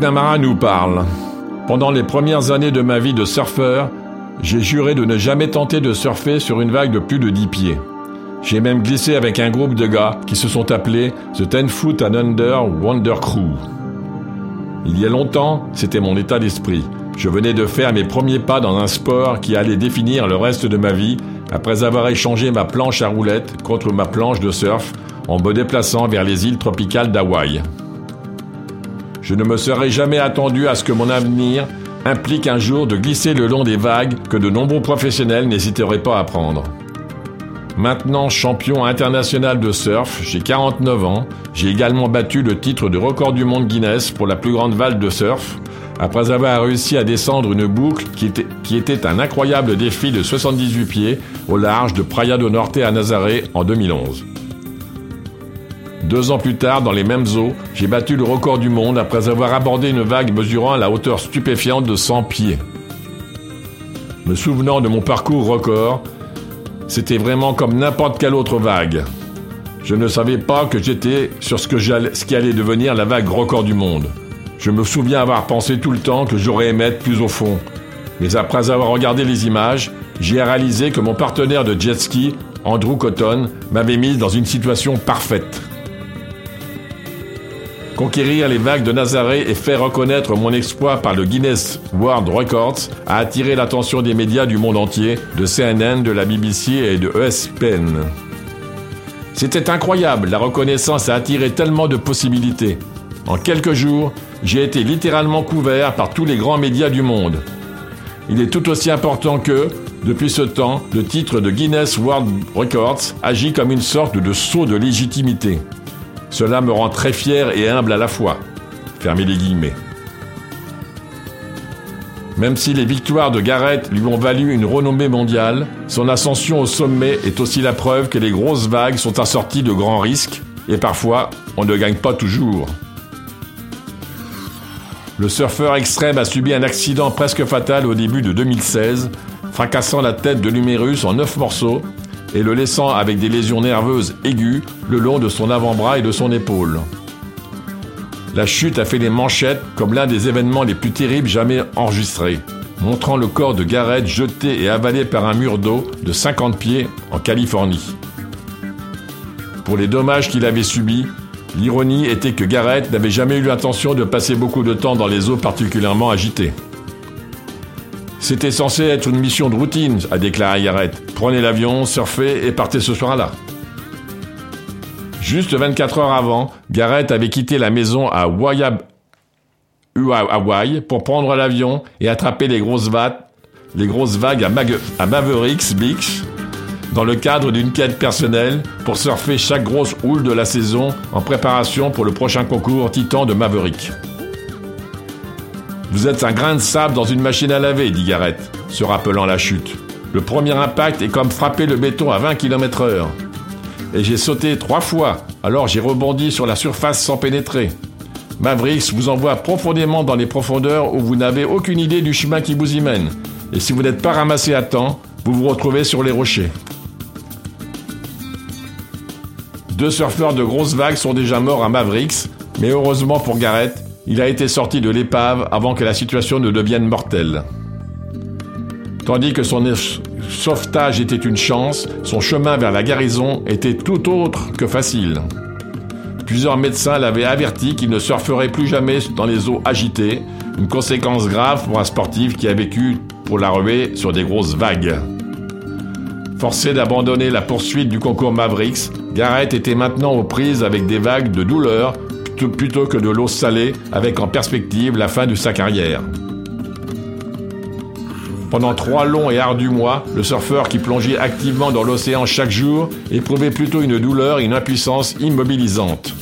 [0.00, 1.04] McNamara nous parle.
[1.66, 3.90] Pendant les premières années de ma vie de surfeur,
[4.40, 7.46] j'ai juré de ne jamais tenter de surfer sur une vague de plus de 10
[7.48, 7.78] pieds.
[8.40, 12.00] J'ai même glissé avec un groupe de gars qui se sont appelés The Ten Foot
[12.00, 13.58] and Under Wonder Crew.
[14.86, 16.82] Il y a longtemps, c'était mon état d'esprit.
[17.18, 20.64] Je venais de faire mes premiers pas dans un sport qui allait définir le reste
[20.64, 21.18] de ma vie
[21.52, 24.94] après avoir échangé ma planche à roulettes contre ma planche de surf
[25.28, 27.60] en me déplaçant vers les îles tropicales d'Hawaï.
[29.30, 31.68] Je ne me serais jamais attendu à ce que mon avenir
[32.04, 36.18] implique un jour de glisser le long des vagues que de nombreux professionnels n'hésiteraient pas
[36.18, 36.64] à prendre.
[37.78, 43.32] Maintenant champion international de surf, j'ai 49 ans, j'ai également battu le titre de record
[43.32, 45.60] du monde Guinness pour la plus grande vague de surf,
[46.00, 50.24] après avoir réussi à descendre une boucle qui était, qui était un incroyable défi de
[50.24, 54.24] 78 pieds au large de Praia do Norte à Nazaré en 2011.
[56.10, 59.28] Deux ans plus tard, dans les mêmes eaux, j'ai battu le record du monde après
[59.28, 62.58] avoir abordé une vague mesurant la hauteur stupéfiante de 100 pieds.
[64.26, 66.02] Me souvenant de mon parcours record,
[66.88, 69.04] c'était vraiment comme n'importe quelle autre vague.
[69.84, 73.62] Je ne savais pas que j'étais sur ce, ce qui allait devenir la vague record
[73.62, 74.06] du monde.
[74.58, 77.60] Je me souviens avoir pensé tout le temps que j'aurais aimé être plus au fond.
[78.20, 82.34] Mais après avoir regardé les images, j'ai réalisé que mon partenaire de jet ski,
[82.64, 85.69] Andrew Cotton, m'avait mis dans une situation parfaite.
[88.00, 92.88] Conquérir les vagues de Nazaré et faire reconnaître mon exploit par le Guinness World Records
[93.06, 97.12] a attiré l'attention des médias du monde entier, de CNN, de la BBC et de
[97.14, 97.98] ESPN.
[99.34, 102.78] C'était incroyable, la reconnaissance a attiré tellement de possibilités.
[103.26, 107.42] En quelques jours, j'ai été littéralement couvert par tous les grands médias du monde.
[108.30, 109.68] Il est tout aussi important que,
[110.04, 114.64] depuis ce temps, le titre de Guinness World Records agit comme une sorte de sceau
[114.64, 115.58] de légitimité.
[116.30, 118.38] Cela me rend très fier et humble à la fois.
[119.00, 119.74] Fermez les guillemets.
[122.38, 126.66] Même si les victoires de Garrett lui ont valu une renommée mondiale, son ascension au
[126.66, 130.78] sommet est aussi la preuve que les grosses vagues sont assorties de grands risques et
[130.78, 132.66] parfois on ne gagne pas toujours.
[135.18, 139.10] Le surfeur extrême a subi un accident presque fatal au début de 2016,
[139.52, 141.82] fracassant la tête de l'humérus en neuf morceaux
[142.34, 146.12] et le laissant avec des lésions nerveuses aiguës le long de son avant-bras et de
[146.12, 146.80] son épaule.
[148.34, 152.38] La chute a fait les manchettes comme l'un des événements les plus terribles jamais enregistrés,
[152.80, 156.88] montrant le corps de Garrett jeté et avalé par un mur d'eau de 50 pieds
[157.10, 157.96] en Californie.
[159.64, 161.06] Pour les dommages qu'il avait subis,
[161.56, 165.28] l'ironie était que Garrett n'avait jamais eu l'intention de passer beaucoup de temps dans les
[165.28, 166.52] eaux particulièrement agitées.
[168.20, 171.09] C'était censé être une mission de routine, a déclaré Garrett.
[171.20, 173.30] Prenez l'avion, surfez et partez ce soir-là.
[175.20, 178.80] Juste 24 heures avant, Garrett avait quitté la maison à Wayab,
[179.94, 184.44] Hawaii pour prendre l'avion et attraper les grosses, vagues
[184.98, 186.22] à Mavericks Beach
[186.94, 191.20] dans le cadre d'une quête personnelle pour surfer chaque grosse houle de la saison en
[191.20, 193.92] préparation pour le prochain concours Titan de Maverick.
[195.90, 198.40] Vous êtes un grain de sable dans une machine à laver, dit Garrett,
[198.70, 199.76] se rappelant la chute.
[200.12, 203.08] Le premier impact est comme frapper le béton à 20 km heure.
[203.94, 207.70] Et j'ai sauté trois fois, alors j'ai rebondi sur la surface sans pénétrer.
[208.40, 212.54] Mavericks vous envoie profondément dans les profondeurs où vous n'avez aucune idée du chemin qui
[212.54, 213.10] vous y mène.
[213.52, 216.50] Et si vous n'êtes pas ramassé à temps, vous vous retrouvez sur les rochers.
[219.72, 222.28] Deux surfeurs de grosses vagues sont déjà morts à Mavericks,
[222.60, 226.50] mais heureusement pour Garrett, il a été sorti de l'épave avant que la situation ne
[226.50, 227.44] devienne mortelle.
[229.10, 229.64] Tandis que son
[230.28, 235.20] sauvetage était une chance, son chemin vers la guérison était tout autre que facile.
[236.26, 240.22] Plusieurs médecins l'avaient averti qu'il ne surferait plus jamais dans les eaux agitées,
[240.58, 244.54] une conséquence grave pour un sportif qui a vécu pour la ruée sur des grosses
[244.54, 244.94] vagues.
[246.38, 251.32] Forcé d'abandonner la poursuite du concours Mavericks, Garrett était maintenant aux prises avec des vagues
[251.32, 251.94] de douleur
[252.36, 256.00] plutôt- plutôt que de l'eau salée, avec en perspective la fin de sa carrière.
[258.50, 262.90] Pendant trois longs et ardus mois, le surfeur qui plongeait activement dans l'océan chaque jour
[263.12, 266.12] éprouvait plutôt une douleur et une impuissance immobilisantes.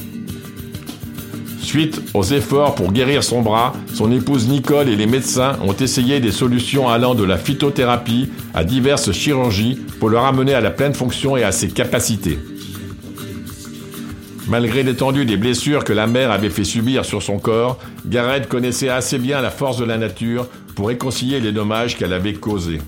[1.63, 6.21] Suite aux efforts pour guérir son bras, son épouse Nicole et les médecins ont essayé
[6.21, 10.95] des solutions allant de la phytothérapie à diverses chirurgies pour le ramener à la pleine
[10.95, 12.39] fonction et à ses capacités.
[14.49, 18.89] Malgré l'étendue des blessures que la mer avait fait subir sur son corps, Garrett connaissait
[18.89, 20.47] assez bien la force de la nature
[20.79, 22.79] pour réconcilier les dommages qu'elle avait causés.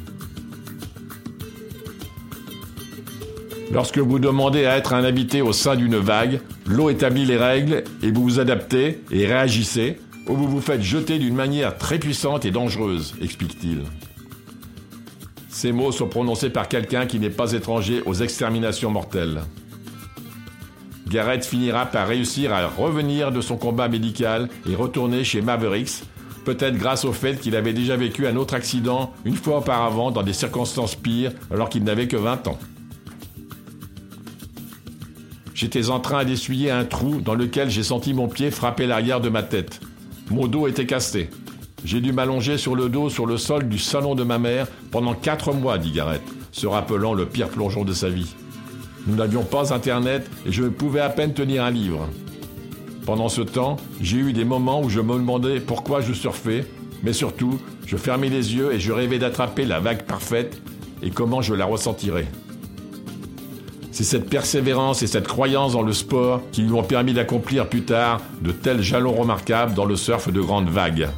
[3.72, 7.82] Lorsque vous demandez à être un habité au sein d'une vague, l'eau établit les règles
[8.04, 12.44] et vous vous adaptez et réagissez, où vous vous faites jeter d'une manière très puissante
[12.44, 13.80] et dangereuse, explique-t-il.
[15.48, 19.40] Ces mots sont prononcés par quelqu'un qui n'est pas étranger aux exterminations mortelles.
[21.08, 26.04] Garrett finira par réussir à revenir de son combat médical et retourner chez Mavericks,
[26.44, 30.22] peut-être grâce au fait qu'il avait déjà vécu un autre accident une fois auparavant dans
[30.22, 32.58] des circonstances pires alors qu'il n'avait que 20 ans.
[35.54, 39.28] J'étais en train d'essuyer un trou dans lequel j'ai senti mon pied frapper l'arrière de
[39.28, 39.80] ma tête.
[40.30, 41.28] Mon dos était cassé.
[41.84, 45.14] J'ai dû m'allonger sur le dos sur le sol du salon de ma mère pendant
[45.14, 46.22] quatre mois, dit Garrett,
[46.52, 48.34] se rappelant le pire plongeon de sa vie.
[49.06, 52.08] Nous n'avions pas Internet et je pouvais à peine tenir un livre.
[53.10, 56.64] Pendant ce temps, j'ai eu des moments où je me demandais pourquoi je surfais,
[57.02, 60.62] mais surtout, je fermais les yeux et je rêvais d'attraper la vague parfaite
[61.02, 62.28] et comment je la ressentirais.
[63.90, 67.82] C'est cette persévérance et cette croyance dans le sport qui lui ont permis d'accomplir plus
[67.82, 71.08] tard de tels jalons remarquables dans le surf de grandes vagues.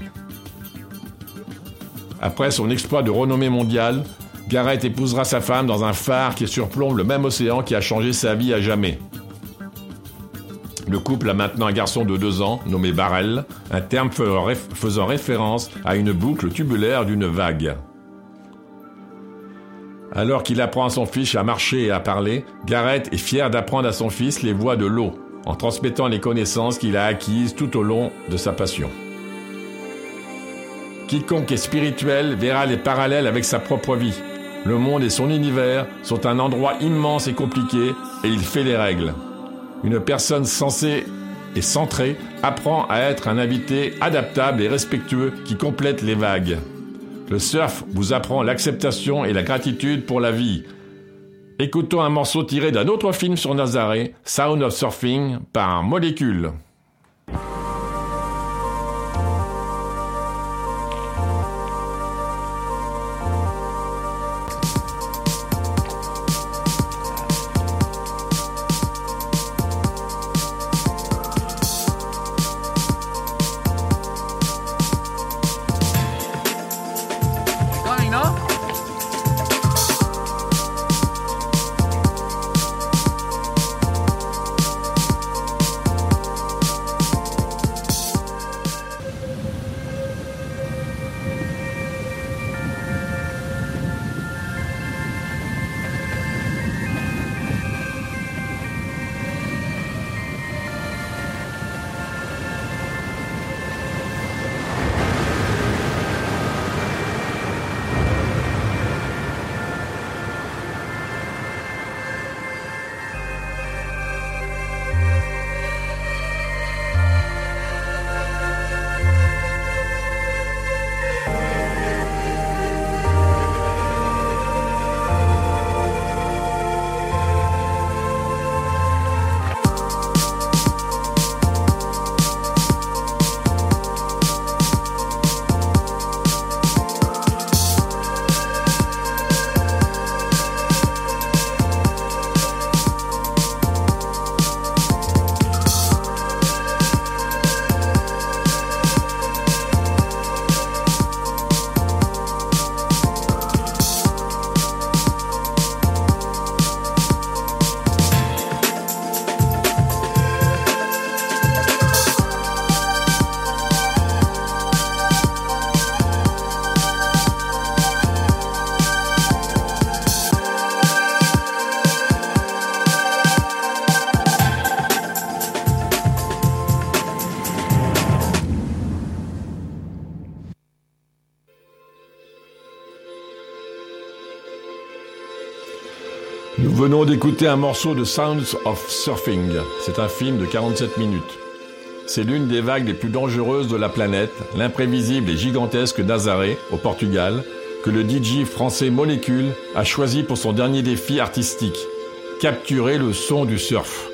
[2.23, 4.03] Après son exploit de renommée mondiale,
[4.49, 8.15] Garrett épousera sa femme dans un phare qui surplombe le même océan qui a changé
[8.15, 8.99] sa vie à jamais.
[10.89, 15.71] Le couple a maintenant un garçon de deux ans, nommé Barrel, un terme faisant référence
[15.85, 17.77] à une boucle tubulaire d'une vague.
[20.15, 23.89] Alors qu'il apprend à son fils à marcher et à parler, Garrett est fier d'apprendre
[23.89, 25.13] à son fils les voies de l'eau,
[25.47, 28.91] en transmettant les connaissances qu'il a acquises tout au long de sa passion.
[31.09, 34.21] Quiconque est spirituel verra les parallèles avec sa propre vie.
[34.65, 37.93] Le monde et son univers sont un endroit immense et compliqué,
[38.25, 39.15] et il fait les règles.
[39.85, 41.05] Une personne sensée
[41.57, 46.59] et centrée apprend à être un invité adaptable et respectueux qui complète les vagues.
[47.31, 50.65] Le surf vous apprend l'acceptation et la gratitude pour la vie.
[51.59, 56.53] Écoutons un morceau tiré d'un autre film sur Nazaré, Sound of Surfing, par Molécule.
[186.83, 189.53] Venons d'écouter un morceau de Sounds of Surfing.
[189.83, 191.39] C'est un film de 47 minutes.
[192.09, 196.79] C'est l'une des vagues les plus dangereuses de la planète, l'imprévisible et gigantesque Nazaré, au
[196.79, 197.45] Portugal,
[197.85, 201.79] que le DJ français Molécule a choisi pour son dernier défi artistique,
[202.41, 204.09] capturer le son du surf.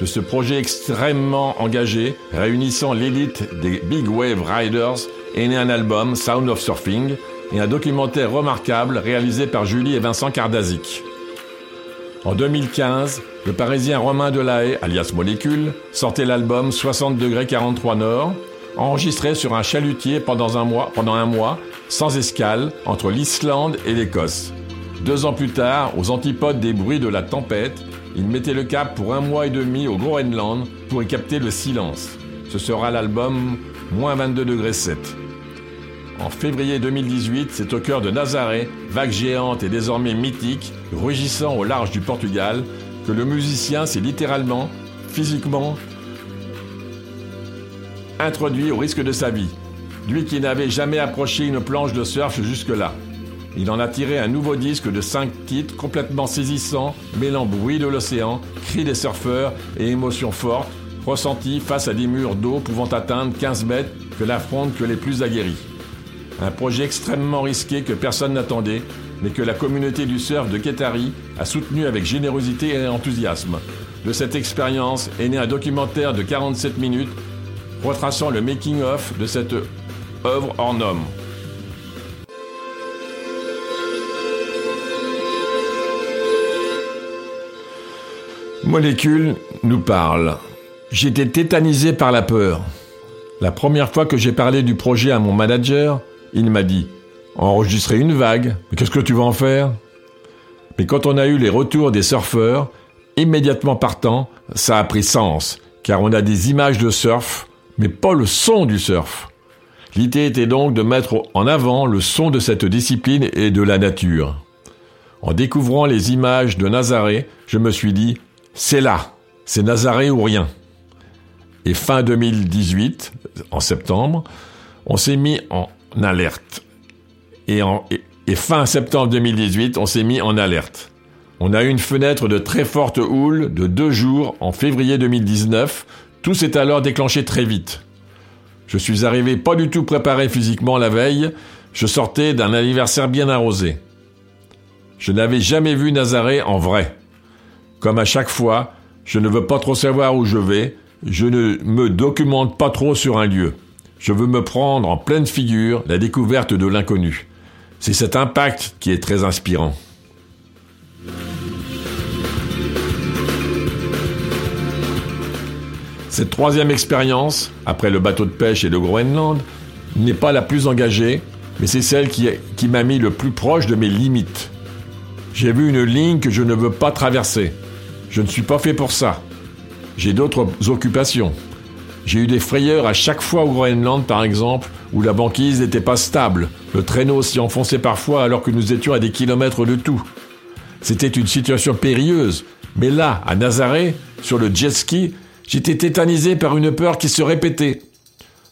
[0.00, 5.06] De ce projet extrêmement engagé, réunissant l'élite des Big Wave Riders,
[5.36, 7.14] est né un album, Sound of Surfing,
[7.52, 11.04] et un documentaire remarquable réalisé par Julie et Vincent Cardazic.
[12.24, 18.32] En 2015, le Parisien Romain Delahaye, alias Molécule, sortait l'album 60 degrés 43 Nord,
[18.76, 21.58] enregistré sur un chalutier pendant un mois,
[21.88, 24.52] sans escale, entre l'Islande et l'Écosse.
[25.02, 27.84] Deux ans plus tard, aux antipodes des bruits de la tempête,
[28.16, 31.52] il mettait le cap pour un mois et demi au Groenland pour y capter le
[31.52, 32.18] silence.
[32.50, 33.58] Ce sera l'album
[33.92, 34.98] moins 22 degrés 7.
[36.20, 41.62] En février 2018, c'est au cœur de Nazaré, vague géante et désormais mythique, rugissant au
[41.62, 42.64] large du Portugal,
[43.06, 44.68] que le musicien s'est littéralement,
[45.08, 45.76] physiquement,
[48.18, 49.48] introduit au risque de sa vie.
[50.08, 52.92] Lui qui n'avait jamais approché une planche de surf jusque-là.
[53.56, 57.86] Il en a tiré un nouveau disque de 5 titres complètement saisissant, mêlant bruit de
[57.86, 60.68] l'océan, cris des surfeurs et émotions fortes,
[61.06, 65.22] ressenties face à des murs d'eau pouvant atteindre 15 mètres que n'affrontent que les plus
[65.22, 65.67] aguerris.
[66.40, 68.82] Un projet extrêmement risqué que personne n'attendait,
[69.22, 73.58] mais que la communauté du surf de Ketari a soutenu avec générosité et enthousiasme.
[74.04, 77.10] De cette expérience est né un documentaire de 47 minutes
[77.82, 79.54] retraçant le making-of de cette
[80.24, 81.04] œuvre hors norme.
[88.64, 90.36] Molécule nous parle.
[90.90, 92.60] J'étais tétanisé par la peur.
[93.40, 96.00] La première fois que j'ai parlé du projet à mon manager,
[96.32, 96.88] il m'a dit
[97.36, 99.72] Enregistrer une vague, mais qu'est-ce que tu vas en faire?
[100.76, 102.70] Mais quand on a eu les retours des surfeurs,
[103.16, 107.48] immédiatement partant, ça a pris sens, car on a des images de surf,
[107.78, 109.28] mais pas le son du surf.
[109.96, 113.78] L'idée était donc de mettre en avant le son de cette discipline et de la
[113.78, 114.44] nature.
[115.22, 118.18] En découvrant les images de Nazaré, je me suis dit,
[118.54, 119.12] c'est là,
[119.44, 120.48] c'est Nazaré ou rien.
[121.64, 123.12] Et fin 2018,
[123.50, 124.24] en septembre,
[124.86, 125.68] on s'est mis en
[126.02, 126.62] alerte.
[127.46, 127.84] Et, en,
[128.26, 130.90] et, fin septembre 2018, on s'est mis en alerte.
[131.40, 135.86] On a eu une fenêtre de très forte houle de deux jours en février 2019.
[136.22, 137.82] Tout s'est alors déclenché très vite.
[138.66, 141.30] Je suis arrivé pas du tout préparé physiquement la veille.
[141.72, 143.78] Je sortais d'un anniversaire bien arrosé.
[144.98, 146.96] Je n'avais jamais vu Nazaré en vrai.
[147.80, 148.72] Comme à chaque fois,
[149.04, 150.76] je ne veux pas trop savoir où je vais.
[151.06, 153.54] Je ne me documente pas trop sur un lieu.
[153.98, 157.26] Je veux me prendre en pleine figure la découverte de l'inconnu.
[157.80, 159.74] C'est cet impact qui est très inspirant.
[166.08, 169.38] Cette troisième expérience, après le bateau de pêche et le Groenland,
[169.96, 171.20] n'est pas la plus engagée,
[171.60, 172.28] mais c'est celle qui,
[172.68, 174.50] m'a mis le plus proche de mes limites.
[175.34, 177.52] J'ai vu une ligne que je ne veux pas traverser.
[178.10, 179.22] Je ne suis pas fait pour ça.
[179.96, 181.32] J'ai d'autres occupations.
[182.08, 185.82] J'ai eu des frayeurs à chaque fois au Groenland, par exemple, où la banquise n'était
[185.82, 186.48] pas stable.
[186.74, 190.02] Le traîneau s'y enfonçait parfois alors que nous étions à des kilomètres de tout.
[190.80, 192.46] C'était une situation périlleuse.
[192.76, 195.12] Mais là, à Nazaré, sur le jet ski,
[195.46, 197.82] j'étais tétanisé par une peur qui se répétait.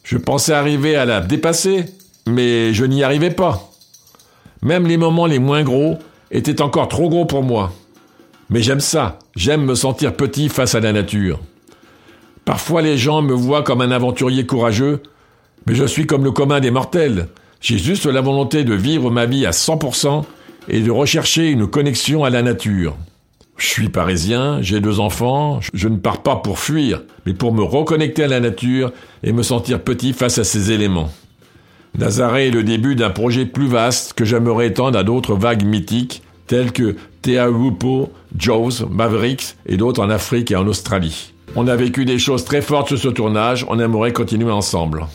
[0.05, 1.87] Je pensais arriver à la dépasser,
[2.27, 3.73] mais je n'y arrivais pas.
[4.61, 5.99] Même les moments les moins gros
[6.31, 7.73] étaient encore trop gros pour moi.
[8.51, 11.41] Mais j'aime ça, j'aime me sentir petit face à la nature.
[12.47, 15.03] Parfois les gens me voient comme un aventurier courageux,
[15.67, 17.27] mais je suis comme le commun des mortels.
[17.61, 20.23] J'ai juste la volonté de vivre ma vie à 100%
[20.69, 22.97] et de rechercher une connexion à la nature.
[23.57, 27.65] Je suis parisien, j'ai deux enfants, je ne pars pas pour fuir, mais pour me
[27.65, 28.93] reconnecter à la nature
[29.25, 31.11] et me sentir petit face à ces éléments.
[31.99, 36.23] Nazaré est le début d'un projet plus vaste que j'aimerais étendre à d'autres vagues mythiques,
[36.47, 41.33] telles que Teahupo, Jaws, Mavericks et d'autres en Afrique et en Australie.
[41.55, 45.07] On a vécu des choses très fortes sur ce tournage, on aimerait continuer ensemble.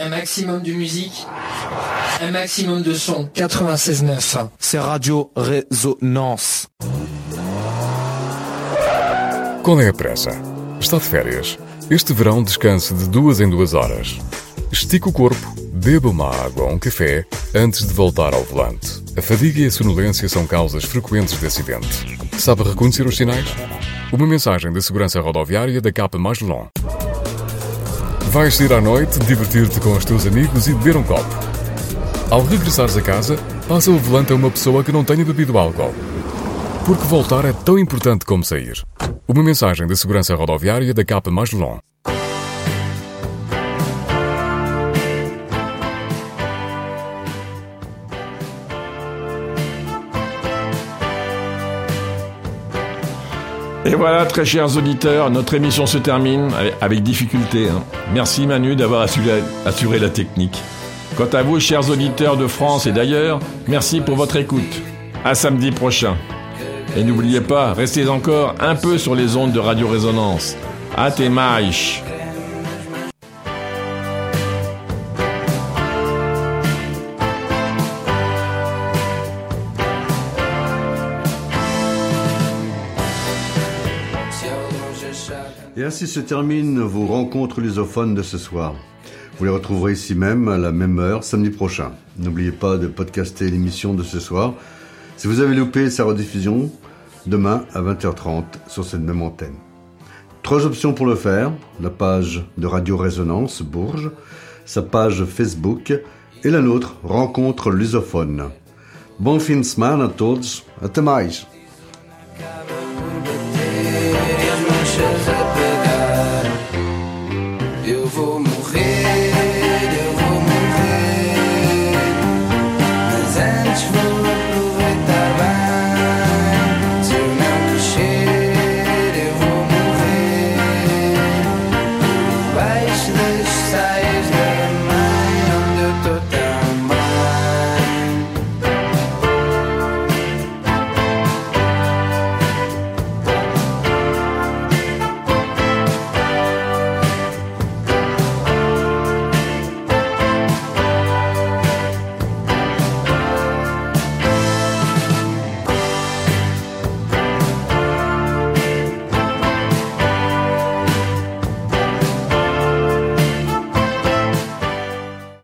[0.00, 1.26] Un maximum de musique,
[2.20, 3.28] un maximum de son.
[3.34, 4.48] 96.9.
[4.58, 6.66] C'est Radio Résonance.
[9.62, 10.30] Qual é a pressa?
[10.80, 11.58] Está de férias.
[11.90, 14.18] Este verão descanse de duas em duas horas.
[14.70, 19.02] Estique o corpo, beba uma água ou um café antes de voltar ao volante.
[19.16, 22.18] A fadiga e a sonolência são causas frequentes de acidente.
[22.38, 23.46] Sabe reconhecer os sinais?
[24.14, 26.68] Uma mensagem da segurança rodoviária da Capa Magellan.
[28.30, 31.28] Vais sair à noite, divertir-te com os teus amigos e beber um copo.
[32.30, 33.36] Ao regressares a casa,
[33.66, 35.92] passa o volante a uma pessoa que não tenha bebido álcool.
[36.86, 38.84] Porque voltar é tão importante como sair.
[39.26, 41.80] Uma mensagem da segurança rodoviária da Capa Magellan.
[53.86, 56.48] Et voilà, très chers auditeurs, notre émission se termine
[56.80, 57.68] avec, difficulté.
[57.68, 57.82] hein.
[58.14, 60.58] Merci Manu d'avoir assuré, la technique.
[61.16, 64.80] Quant à vous, chers auditeurs de France et d'ailleurs, merci pour votre écoute.
[65.24, 66.16] À samedi prochain.
[66.96, 70.56] Et n'oubliez pas, restez encore un peu sur les ondes de Radio Résonance.
[70.96, 72.02] Até mais.
[85.94, 88.74] Ainsi se terminent vos rencontres lusophones de ce soir.
[89.38, 91.92] Vous les retrouverez ici même à la même heure samedi prochain.
[92.18, 94.54] N'oubliez pas de podcaster l'émission de ce soir.
[95.16, 96.68] Si vous avez loupé sa rediffusion,
[97.26, 99.54] demain à 20h30 sur cette même antenne.
[100.42, 101.52] Trois options pour le faire.
[101.80, 104.10] La page de Radio Résonance Bourges,
[104.64, 105.96] sa page Facebook
[106.42, 108.50] et la nôtre Rencontre lusophone.
[109.20, 110.64] Bon fin de semaine à todos.
[110.82, 111.53] Até mais.